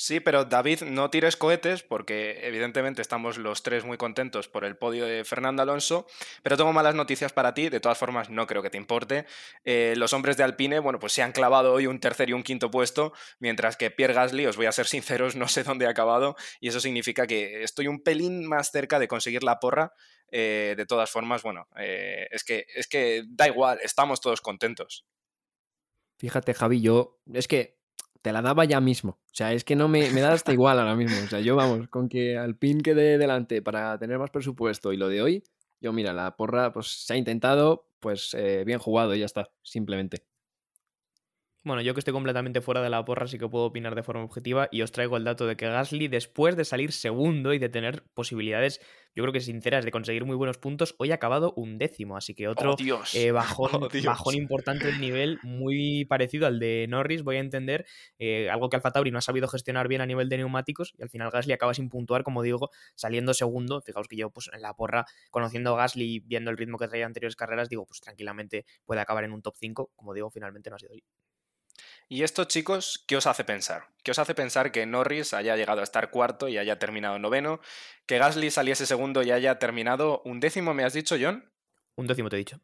[0.00, 4.76] Sí, pero David, no tires cohetes porque evidentemente estamos los tres muy contentos por el
[4.76, 6.06] podio de Fernando Alonso,
[6.44, 9.26] pero tengo malas noticias para ti, de todas formas no creo que te importe.
[9.64, 12.44] Eh, los hombres de Alpine, bueno, pues se han clavado hoy un tercer y un
[12.44, 15.90] quinto puesto, mientras que Pierre Gasly, os voy a ser sinceros, no sé dónde ha
[15.90, 19.94] acabado y eso significa que estoy un pelín más cerca de conseguir la porra.
[20.30, 25.06] Eh, de todas formas, bueno, eh, es, que, es que da igual, estamos todos contentos.
[26.18, 27.77] Fíjate, Javi, yo es que
[28.22, 29.12] te la daba ya mismo.
[29.12, 31.16] O sea, es que no me, me da hasta igual ahora mismo.
[31.24, 34.96] O sea, yo vamos, con que al pin quede delante para tener más presupuesto y
[34.96, 35.44] lo de hoy,
[35.80, 39.50] yo mira, la porra pues se ha intentado, pues eh, bien jugado y ya está,
[39.62, 40.24] simplemente.
[41.64, 44.22] Bueno, yo que estoy completamente fuera de la porra, sí que puedo opinar de forma
[44.22, 47.68] objetiva y os traigo el dato de que Gasly, después de salir segundo y de
[47.68, 48.80] tener posibilidades,
[49.14, 52.34] yo creo que sinceras, de conseguir muy buenos puntos, hoy ha acabado un décimo, así
[52.34, 57.36] que otro oh, eh, bajón, bajón, importante de nivel, muy parecido al de Norris, voy
[57.36, 57.84] a entender,
[58.18, 61.02] eh, algo que Alfa Tauri no ha sabido gestionar bien a nivel de neumáticos y
[61.02, 63.82] al final Gasly acaba sin puntuar, como digo, saliendo segundo.
[63.82, 66.86] Fijaos que yo, pues en la porra, conociendo a Gasly y viendo el ritmo que
[66.86, 70.70] traía anteriores carreras, digo, pues tranquilamente puede acabar en un top 5, como digo, finalmente
[70.70, 71.02] no ha sido así.
[72.10, 73.88] Y esto, chicos, ¿qué os hace pensar?
[74.02, 77.60] ¿Qué os hace pensar que Norris haya llegado a estar cuarto y haya terminado noveno?
[78.06, 81.52] ¿Que Gasly saliese segundo y haya terminado un décimo, me has dicho, John?
[81.96, 82.60] Un décimo te he dicho.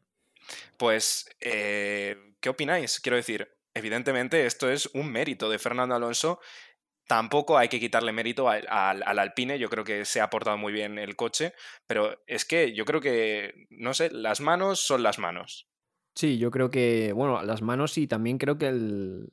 [0.77, 2.99] Pues, eh, ¿qué opináis?
[2.99, 6.39] Quiero decir, evidentemente esto es un mérito de Fernando Alonso.
[7.07, 10.57] Tampoco hay que quitarle mérito al, al- al Alpine, yo creo que se ha portado
[10.57, 11.53] muy bien el coche,
[11.85, 15.67] pero es que yo creo que, no sé, las manos son las manos.
[16.15, 19.29] Sí, yo creo que, bueno, las manos y también creo que el...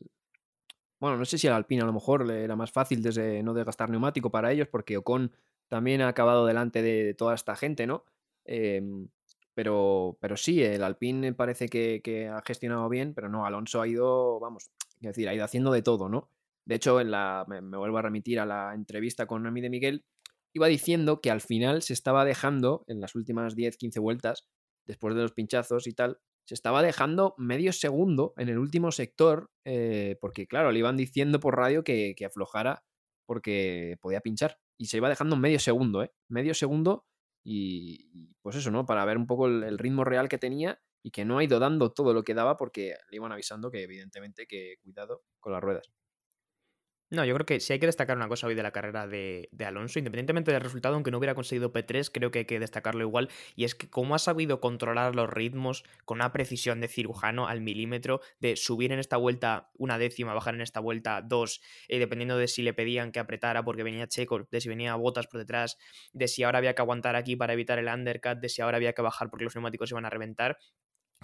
[0.99, 3.55] Bueno, no sé si al Alpine a lo mejor le era más fácil desde no
[3.55, 5.33] desgastar neumático para ellos, porque Ocon
[5.69, 8.05] también ha acabado delante de, toda esta gente, ¿no?
[8.45, 9.09] Em,
[9.55, 14.41] pero, pero sí, el Alpine parece que, ha gestionado bien, pero no, Alonso ha ido,
[14.41, 16.31] vamos, es decir, ha ido haciendo de todo, ¿no?
[16.65, 19.71] De hecho, en la, me, me vuelvo a remitir a la entrevista con Rami de
[19.71, 20.05] Miguel,
[20.53, 24.49] iba diciendo que al final se estaba dejando, en las últimas 10-15 vueltas,
[24.85, 29.51] después de los pinchazos y tal, se estaba dejando medio segundo en el último sector,
[29.65, 32.85] eh, porque claro, le iban diciendo por radio que, que aflojara
[33.27, 34.59] porque podía pinchar.
[34.79, 36.13] Y se iba dejando medio segundo, ¿eh?
[36.29, 37.07] Medio segundo
[37.45, 38.87] y, pues eso, ¿no?
[38.87, 41.93] Para ver un poco el ritmo real que tenía y que no ha ido dando
[41.93, 46.02] todo lo que daba porque le iban avisando que evidentemente que cuidado con las ruedas.
[47.13, 49.51] No, yo creo que si hay que destacar una cosa hoy de la carrera de,
[49.67, 53.29] Alonso, independientemente del resultado, aunque no hubiera conseguido P3, creo que hay que destacarlo igual,
[53.55, 57.61] y es que cómo ha sabido controlar los ritmos con una precisión de cirujano al
[57.61, 62.39] milímetro, de subir en esta vuelta una décima, bajar en esta vuelta dos, eh, dependiendo
[62.39, 65.77] de si le pedían que apretara porque venía Checo, de si venía Botas por detrás,
[66.15, 68.95] de si ahora había que aguantar aquí para evitar el undercut, de si ahora había
[68.95, 70.57] que bajar porque los neumáticos iban a reventar.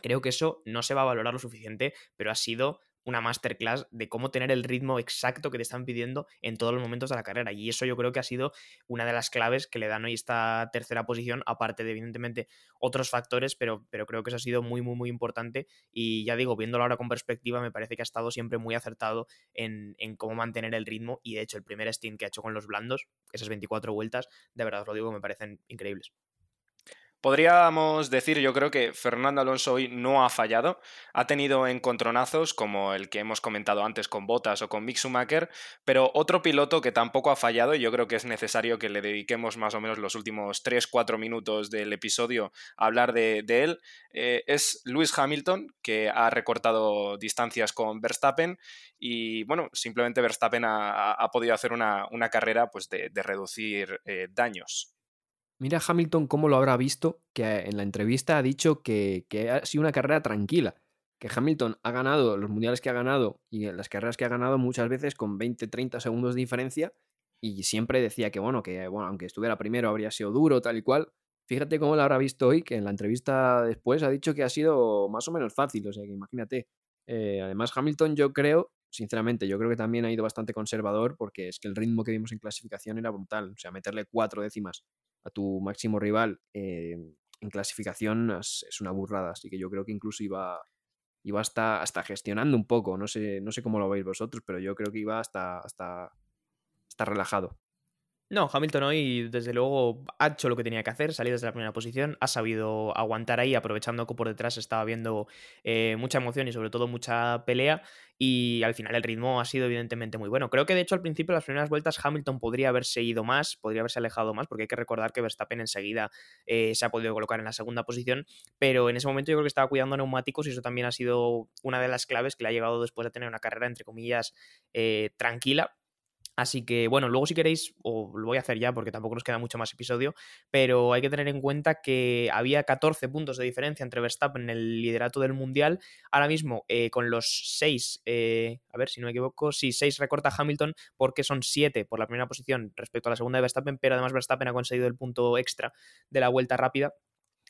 [0.03, 3.89] Creo que eso no se va a valorar lo suficiente, pero ha sido una masterclass
[3.91, 7.17] de cómo tener el ritmo exacto que te están pidiendo en todos los momentos de
[7.17, 7.53] la carrera.
[7.53, 8.53] Y eso yo creo que ha sido
[8.87, 13.09] una de las claves que le dan hoy esta tercera posición, aparte de evidentemente otros
[13.09, 15.67] factores, pero, pero creo que eso ha sido muy, muy, muy importante.
[15.91, 19.27] Y ya digo, viéndolo ahora con perspectiva, me parece que ha estado siempre muy acertado
[19.55, 21.21] en, en cómo mantener el ritmo.
[21.23, 24.29] Y de hecho, el primer stint que ha hecho con los blandos, esas 24 vueltas,
[24.53, 26.13] de verdad os lo digo, me parecen increíbles.
[27.21, 30.81] Podríamos decir, yo creo que Fernando Alonso hoy no ha fallado.
[31.13, 35.51] Ha tenido encontronazos como el que hemos comentado antes con Bottas o con Mick Schumacher,
[35.85, 39.03] pero otro piloto que tampoco ha fallado, y yo creo que es necesario que le
[39.03, 43.81] dediquemos más o menos los últimos 3-4 minutos del episodio a hablar de, él,
[44.13, 48.59] eh, es Lewis Hamilton, que ha recortado distancias con Verstappen
[48.97, 54.29] y bueno, simplemente Verstappen ha, podido hacer una, una, carrera pues, de, de reducir eh,
[54.31, 54.98] daños.
[55.61, 59.83] Mira Hamilton cómo lo habrá visto, que en la entrevista ha dicho que, ha sido
[59.83, 60.77] una carrera tranquila,
[61.21, 64.57] que Hamilton ha ganado los mundiales que ha ganado y las carreras que ha ganado
[64.57, 66.93] muchas veces con 20-30 segundos de diferencia
[67.43, 70.83] y siempre decía que bueno, que bueno, aunque estuviera primero habría sido duro, tal y
[70.83, 71.13] cual.
[71.49, 74.49] Fíjate cómo lo habrá visto hoy, que en la entrevista después ha dicho que ha
[74.51, 76.69] sido más o menos fácil, o sea que imagínate.
[77.09, 81.49] Eh, además Hamilton yo creo, sinceramente, yo creo que también ha ido bastante conservador porque
[81.49, 84.85] es que el ritmo que vimos en clasificación era brutal, o sea, meterle cuatro décimas
[85.25, 86.97] a tu máximo rival eh,
[87.41, 89.33] en clasificación es, una burrada.
[89.33, 90.61] Así que yo creo que incluso iba,
[91.23, 92.97] iba hasta, hasta gestionando un poco.
[92.97, 96.13] No sé, no sé cómo lo veis vosotros, pero yo creo que iba hasta, hasta,
[96.89, 97.59] hasta relajado.
[98.31, 101.53] No, Hamilton hoy, desde luego, ha hecho lo que tenía que hacer, salir desde la
[101.53, 105.29] primera posición, ha sabido aguantar ahí, aprovechando que por detrás estaba viendo
[105.65, 107.81] eh, mucha emoción y sobre todo mucha pelea,
[108.19, 110.51] y al final el ritmo ha sido evidentemente muy bueno.
[110.51, 113.81] Creo que de hecho al principio, las primeras vueltas, Hamilton podría haberse ido más, podría
[113.81, 116.11] haberse alejado más, porque hay que recordar que Verstappen enseguida
[116.45, 118.27] eh, se ha podido colocar en la segunda posición,
[118.59, 121.49] pero en ese momento yo creo que estaba cuidando neumáticos y eso también ha sido
[121.63, 124.35] una de las claves que le ha llevado después a tener una carrera, entre comillas,
[124.75, 125.78] eh, tranquila
[126.39, 129.25] Así que, bueno, luego si queréis, o lo voy a hacer ya porque tampoco nos
[129.25, 130.15] queda mucho más episodio,
[130.53, 134.51] pero hay que tener en cuenta que había 14 puntos de diferencia entre Verstappen en
[134.51, 135.81] el liderato del Mundial.
[136.13, 139.99] Ahora mismo, eh, con los 6, eh, a ver si no me equivoco, sí, 6
[139.99, 143.77] recorta Hamilton porque son 7 por la primera posición respecto a la segunda de Verstappen,
[143.79, 145.73] pero además Verstappen ha conseguido el punto extra
[146.09, 146.95] de la vuelta rápida.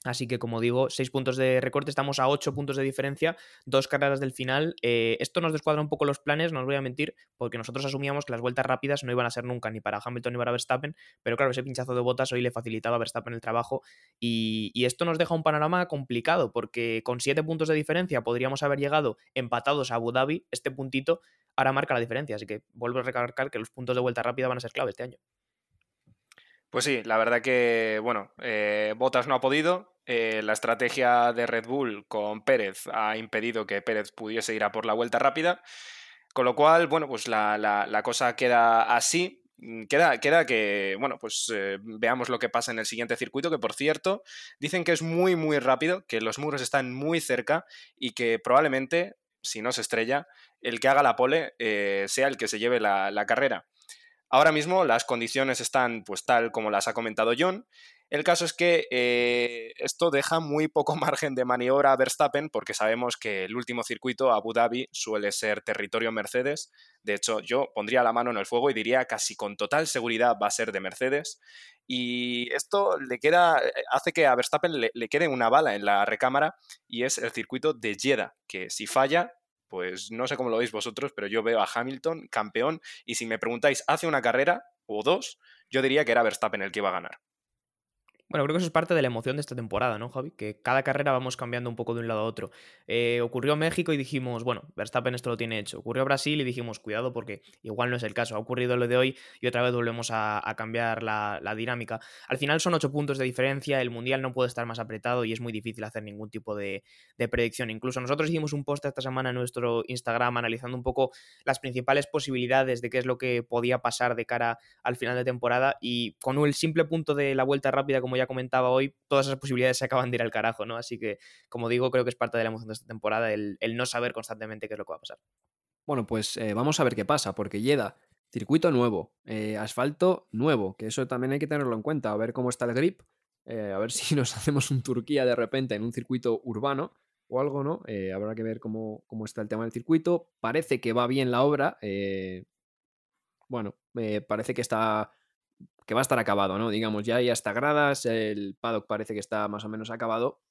[0.05, 3.89] Así que, como digo, 6 puntos de recorte, estamos a 8 puntos de diferencia, dos
[3.89, 4.75] carreras del final.
[4.83, 7.85] Eh, esto nos descuadra un poco los planes, no os voy a mentir, porque nosotros
[7.85, 10.53] asumíamos que las vueltas rápidas no iban a ser nunca ni para Hamilton ni para
[10.53, 13.83] Verstappen, pero claro, ese pinchazo de botas hoy le facilitaba a Verstappen el trabajo
[14.21, 18.79] y, esto nos deja un panorama complicado, porque con 7 puntos de diferencia podríamos haber
[18.79, 21.21] llegado empatados a Abu Dhabi, este puntito
[21.57, 24.49] ahora marca la diferencia, así que vuelvo a recalcar que los puntos de vuelta rápida
[24.49, 25.19] van a ser clave este año.
[26.71, 29.95] Pues sí, la verdad que, bueno, eh, Bottas no ha podido.
[30.07, 34.73] Eh, la estrategia de Red Bull con Pérez ha impedido que Pérez pudiese ir a
[34.73, 35.63] por la vuelta rápida.
[36.35, 39.43] Con lo cual, bueno, pues la, la, la cosa queda así.
[39.89, 43.59] Queda, queda que, bueno, pues eh, veamos lo que pasa en el siguiente circuito, que
[43.59, 44.23] por cierto,
[44.61, 47.65] dicen que es muy, muy rápido, que los muros están muy cerca
[47.97, 50.29] y que probablemente, si no se estrella,
[50.61, 51.55] el que haga la pole
[52.07, 53.67] sea el que se lleve la, la carrera.
[54.31, 57.67] Ahora mismo las condiciones están pues tal como las ha comentado John.
[58.11, 62.75] El caso es que eh, esto deja muy poco margen de maniobra a Verstappen porque
[62.75, 66.71] sabemos que el último circuito, Abu Dhabi, suele ser territorio Mercedes.
[67.03, 70.37] De hecho, yo pondría la mano en el fuego y diría casi con total seguridad
[70.43, 71.41] va a ser de Mercedes.
[71.87, 75.85] Y esto le queda, eh, hace que a Verstappen le, le quede una bala en
[75.85, 79.33] la recámara y es el circuito de Jeddah, que si falla,
[79.69, 83.27] pues no sé cómo lo veis vosotros, pero yo veo a Hamilton campeón y si
[83.27, 85.39] me preguntáis hace una carrera o dos,
[85.71, 87.21] yo diría que era Verstappen el que iba a ganar.
[88.31, 90.33] Bueno, creo que eso es parte de la emoción de esta temporada, ¿no, Javi?
[90.33, 92.51] Que cada carrera vamos cambiando un poco de un lado a otro.
[92.87, 95.79] Eh, ocurrió México y dijimos, bueno, Verstappen esto lo tiene hecho.
[95.79, 98.37] Ocurrió Brasil y dijimos, cuidado porque igual no es el caso.
[98.37, 102.01] Ha ocurrido lo de hoy y otra vez volvemos a, cambiar la, dinámica.
[102.29, 105.33] Al final son ocho puntos de diferencia, el Mundial no puede estar más apretado y
[105.33, 106.85] es muy difícil hacer ningún tipo de,
[107.17, 107.71] de predicción.
[107.71, 111.13] Incluso nosotros hicimos un post esta semana en nuestro Instagram analizando un poco
[111.47, 115.25] las principales posibilidades de qué es lo que podía pasar de cara al final de
[115.25, 119.27] temporada y con el simple punto de la vuelta rápida, como ya comentaba hoy, todas
[119.27, 120.77] esas posibilidades se acaban de ir al carajo, ¿no?
[120.77, 123.59] Así que, como digo, creo que es parte de la emoción de esta temporada el,
[123.75, 125.19] no saber constantemente qué es lo que va a pasar.
[125.87, 127.97] Bueno, pues eh, vamos a ver qué pasa, porque Yeda,
[128.31, 132.33] circuito nuevo, eh, asfalto nuevo, que eso también hay que tenerlo en cuenta, a ver
[132.33, 133.03] cómo está el grip,
[133.47, 136.93] eh, a ver si nos hacemos un Turquía de repente en un circuito urbano
[137.29, 137.83] o algo, ¿no?
[138.15, 140.31] Habrá que ver cómo, cómo, está el tema del circuito.
[140.41, 141.79] Parece que va bien la obra.
[143.49, 143.75] Bueno,
[144.27, 145.11] parece que está
[145.89, 146.69] que va a estar acabado, ¿no?
[146.69, 150.43] Digamos, ya hay hasta gradas, el paddock parece que está más o menos acabado.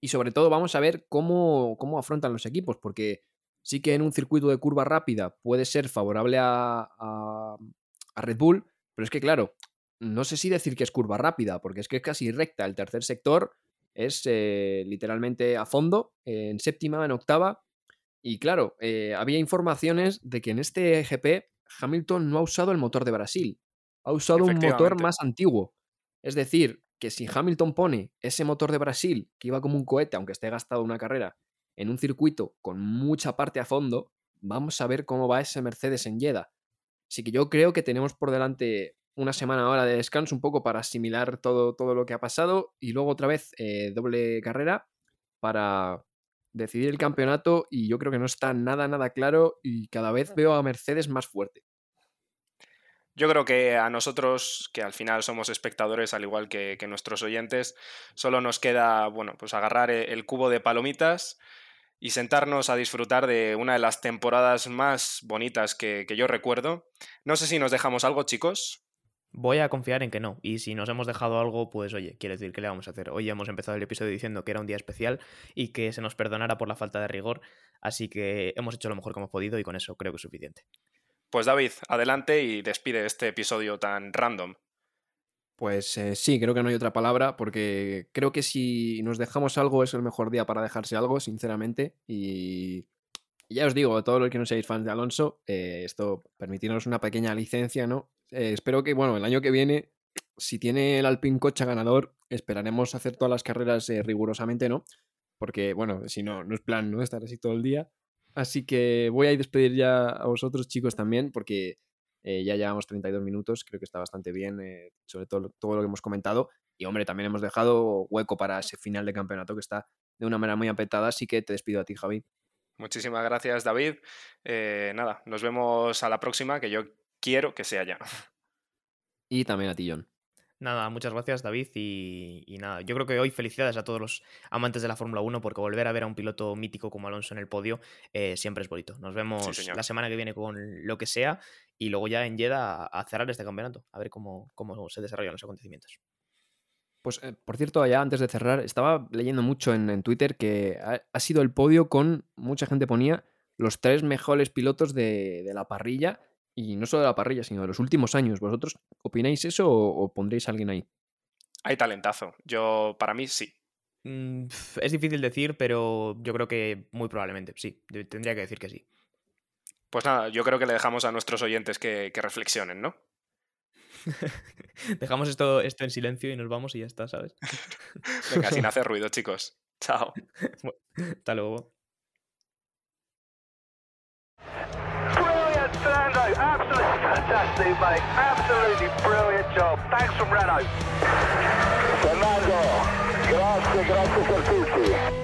[0.00, 3.24] Y sobre todo vamos a ver cómo, cómo afrontan los equipos, porque
[3.62, 7.56] sí que en un circuito de curva rápida puede ser favorable a, a,
[8.14, 8.64] Red Bull,
[8.94, 9.56] pero es que claro,
[9.98, 12.64] no sé si decir que es curva rápida, porque es que es casi recta.
[12.64, 13.56] El tercer sector
[13.92, 17.64] es eh, literalmente a fondo, en séptima, en octava.
[18.22, 22.78] Y claro, eh, había informaciones de que en este GP Hamilton no ha usado el
[22.78, 23.58] motor de Brasil
[24.04, 25.74] ha usado un motor más antiguo.
[26.22, 30.16] Es decir, que si Hamilton pone ese motor de Brasil, que iba como un cohete,
[30.16, 31.36] aunque esté gastado una carrera,
[31.76, 36.06] en un circuito con mucha parte a fondo, vamos a ver cómo va ese Mercedes
[36.06, 36.50] en Jeddah.
[37.10, 40.62] Así que yo creo que tenemos por delante una semana ahora de descanso un poco
[40.62, 44.88] para asimilar todo, todo lo que ha pasado y luego otra vez eh, doble carrera
[45.40, 46.04] para
[46.52, 50.34] decidir el campeonato y yo creo que no está nada, nada claro y cada vez
[50.34, 51.62] veo a Mercedes más fuerte.
[53.16, 57.76] Yo creo que a nosotros, que al final somos espectadores, al igual que, nuestros oyentes,
[58.14, 61.38] solo nos queda, bueno, pues agarrar el cubo de palomitas
[62.00, 66.90] y sentarnos a disfrutar de una de las temporadas más bonitas que, yo recuerdo.
[67.24, 68.84] No sé si nos dejamos algo, chicos.
[69.30, 70.38] Voy a confiar en que no.
[70.42, 73.10] Y si nos hemos dejado algo, pues oye, quiere decir que le vamos a hacer.
[73.10, 75.20] Hoy hemos empezado el episodio diciendo que era un día especial
[75.54, 77.40] y que se nos perdonara por la falta de rigor.
[77.80, 80.22] Así que hemos hecho lo mejor que hemos podido y con eso creo que es
[80.22, 80.66] suficiente.
[81.34, 84.54] Pues David, adelante y despide este episodio tan random.
[85.56, 89.58] Pues eh, sí, creo que no hay otra palabra, porque creo que si nos dejamos
[89.58, 91.96] algo es el mejor día para dejarse algo, sinceramente.
[92.06, 92.86] Y,
[93.48, 96.86] ya os digo, a todos los que no seáis fans de Alonso, eh, esto permitirnos
[96.86, 98.12] una pequeña licencia, ¿no?
[98.30, 99.90] Eh, espero que, bueno, el año que viene,
[100.36, 104.84] si tiene el Alpine Cocha ganador, esperaremos hacer todas las carreras rigurosamente, ¿no?
[105.38, 107.02] Porque, bueno, si no, no es plan, ¿no?
[107.02, 107.90] Estar así todo el día.
[108.34, 111.78] Así que voy a despedir ya a vosotros, chicos, también, porque
[112.24, 115.82] eh, ya llevamos 32 minutos, creo que está bastante bien, eh, sobre todo todo lo
[115.82, 116.50] que hemos comentado.
[116.76, 119.86] Y, hombre, también hemos dejado hueco para ese final de campeonato que está
[120.18, 122.24] de una manera muy apretada, así que te despido a ti, Javi.
[122.78, 123.96] Muchísimas gracias, David.
[124.42, 126.84] Eh, nada, nos vemos a la próxima, que yo
[127.20, 127.98] quiero que sea ya.
[129.28, 130.08] Y también a ti, John.
[130.64, 134.22] Nada, muchas gracias David y, y, nada, yo creo que hoy felicidades a todos los
[134.50, 137.34] amantes de la Fórmula 1 porque volver a ver a un piloto mítico como Alonso
[137.34, 137.80] en el podio
[138.14, 138.98] eh, siempre es bonito.
[138.98, 141.38] Nos vemos sí, la semana que viene con lo que sea
[141.76, 145.32] y luego ya en Jeddah a, cerrar este campeonato, a ver cómo, cómo se desarrollan
[145.32, 146.00] los acontecimientos.
[147.02, 150.78] Pues, eh, por cierto, ya antes de cerrar, estaba leyendo mucho en, en Twitter que
[150.82, 153.26] ha, ha, sido el podio con, mucha gente ponía,
[153.58, 156.20] los tres mejores pilotos de, de la parrilla
[156.54, 158.40] y no solo de la parrilla, sino de los últimos años.
[158.40, 160.86] ¿Vosotros opináis eso o, o pondréis a alguien ahí?
[161.64, 162.34] Hay talentazo.
[162.44, 163.54] Yo, para mí, sí.
[164.04, 164.46] Mm,
[164.80, 167.82] es difícil decir, pero yo creo que muy probablemente, sí.
[168.08, 168.86] Tendría que decir que sí.
[169.90, 172.96] Pues nada, yo creo que le dejamos a nuestros oyentes que, que reflexionen, ¿no?
[175.00, 177.34] Dejamos esto, esto en silencio y nos vamos y ya está, ¿sabes?
[178.34, 179.56] Venga, sin hacer ruido, chicos.
[179.80, 180.12] Chao.
[180.96, 181.73] Hasta luego.
[186.54, 188.02] Absolutely fantastic, mate.
[188.14, 189.78] Absolutely brilliant job.
[189.90, 190.68] Thanks from Renault.
[192.02, 192.60] Fernando,
[193.28, 195.23] grazie, grazie servizi.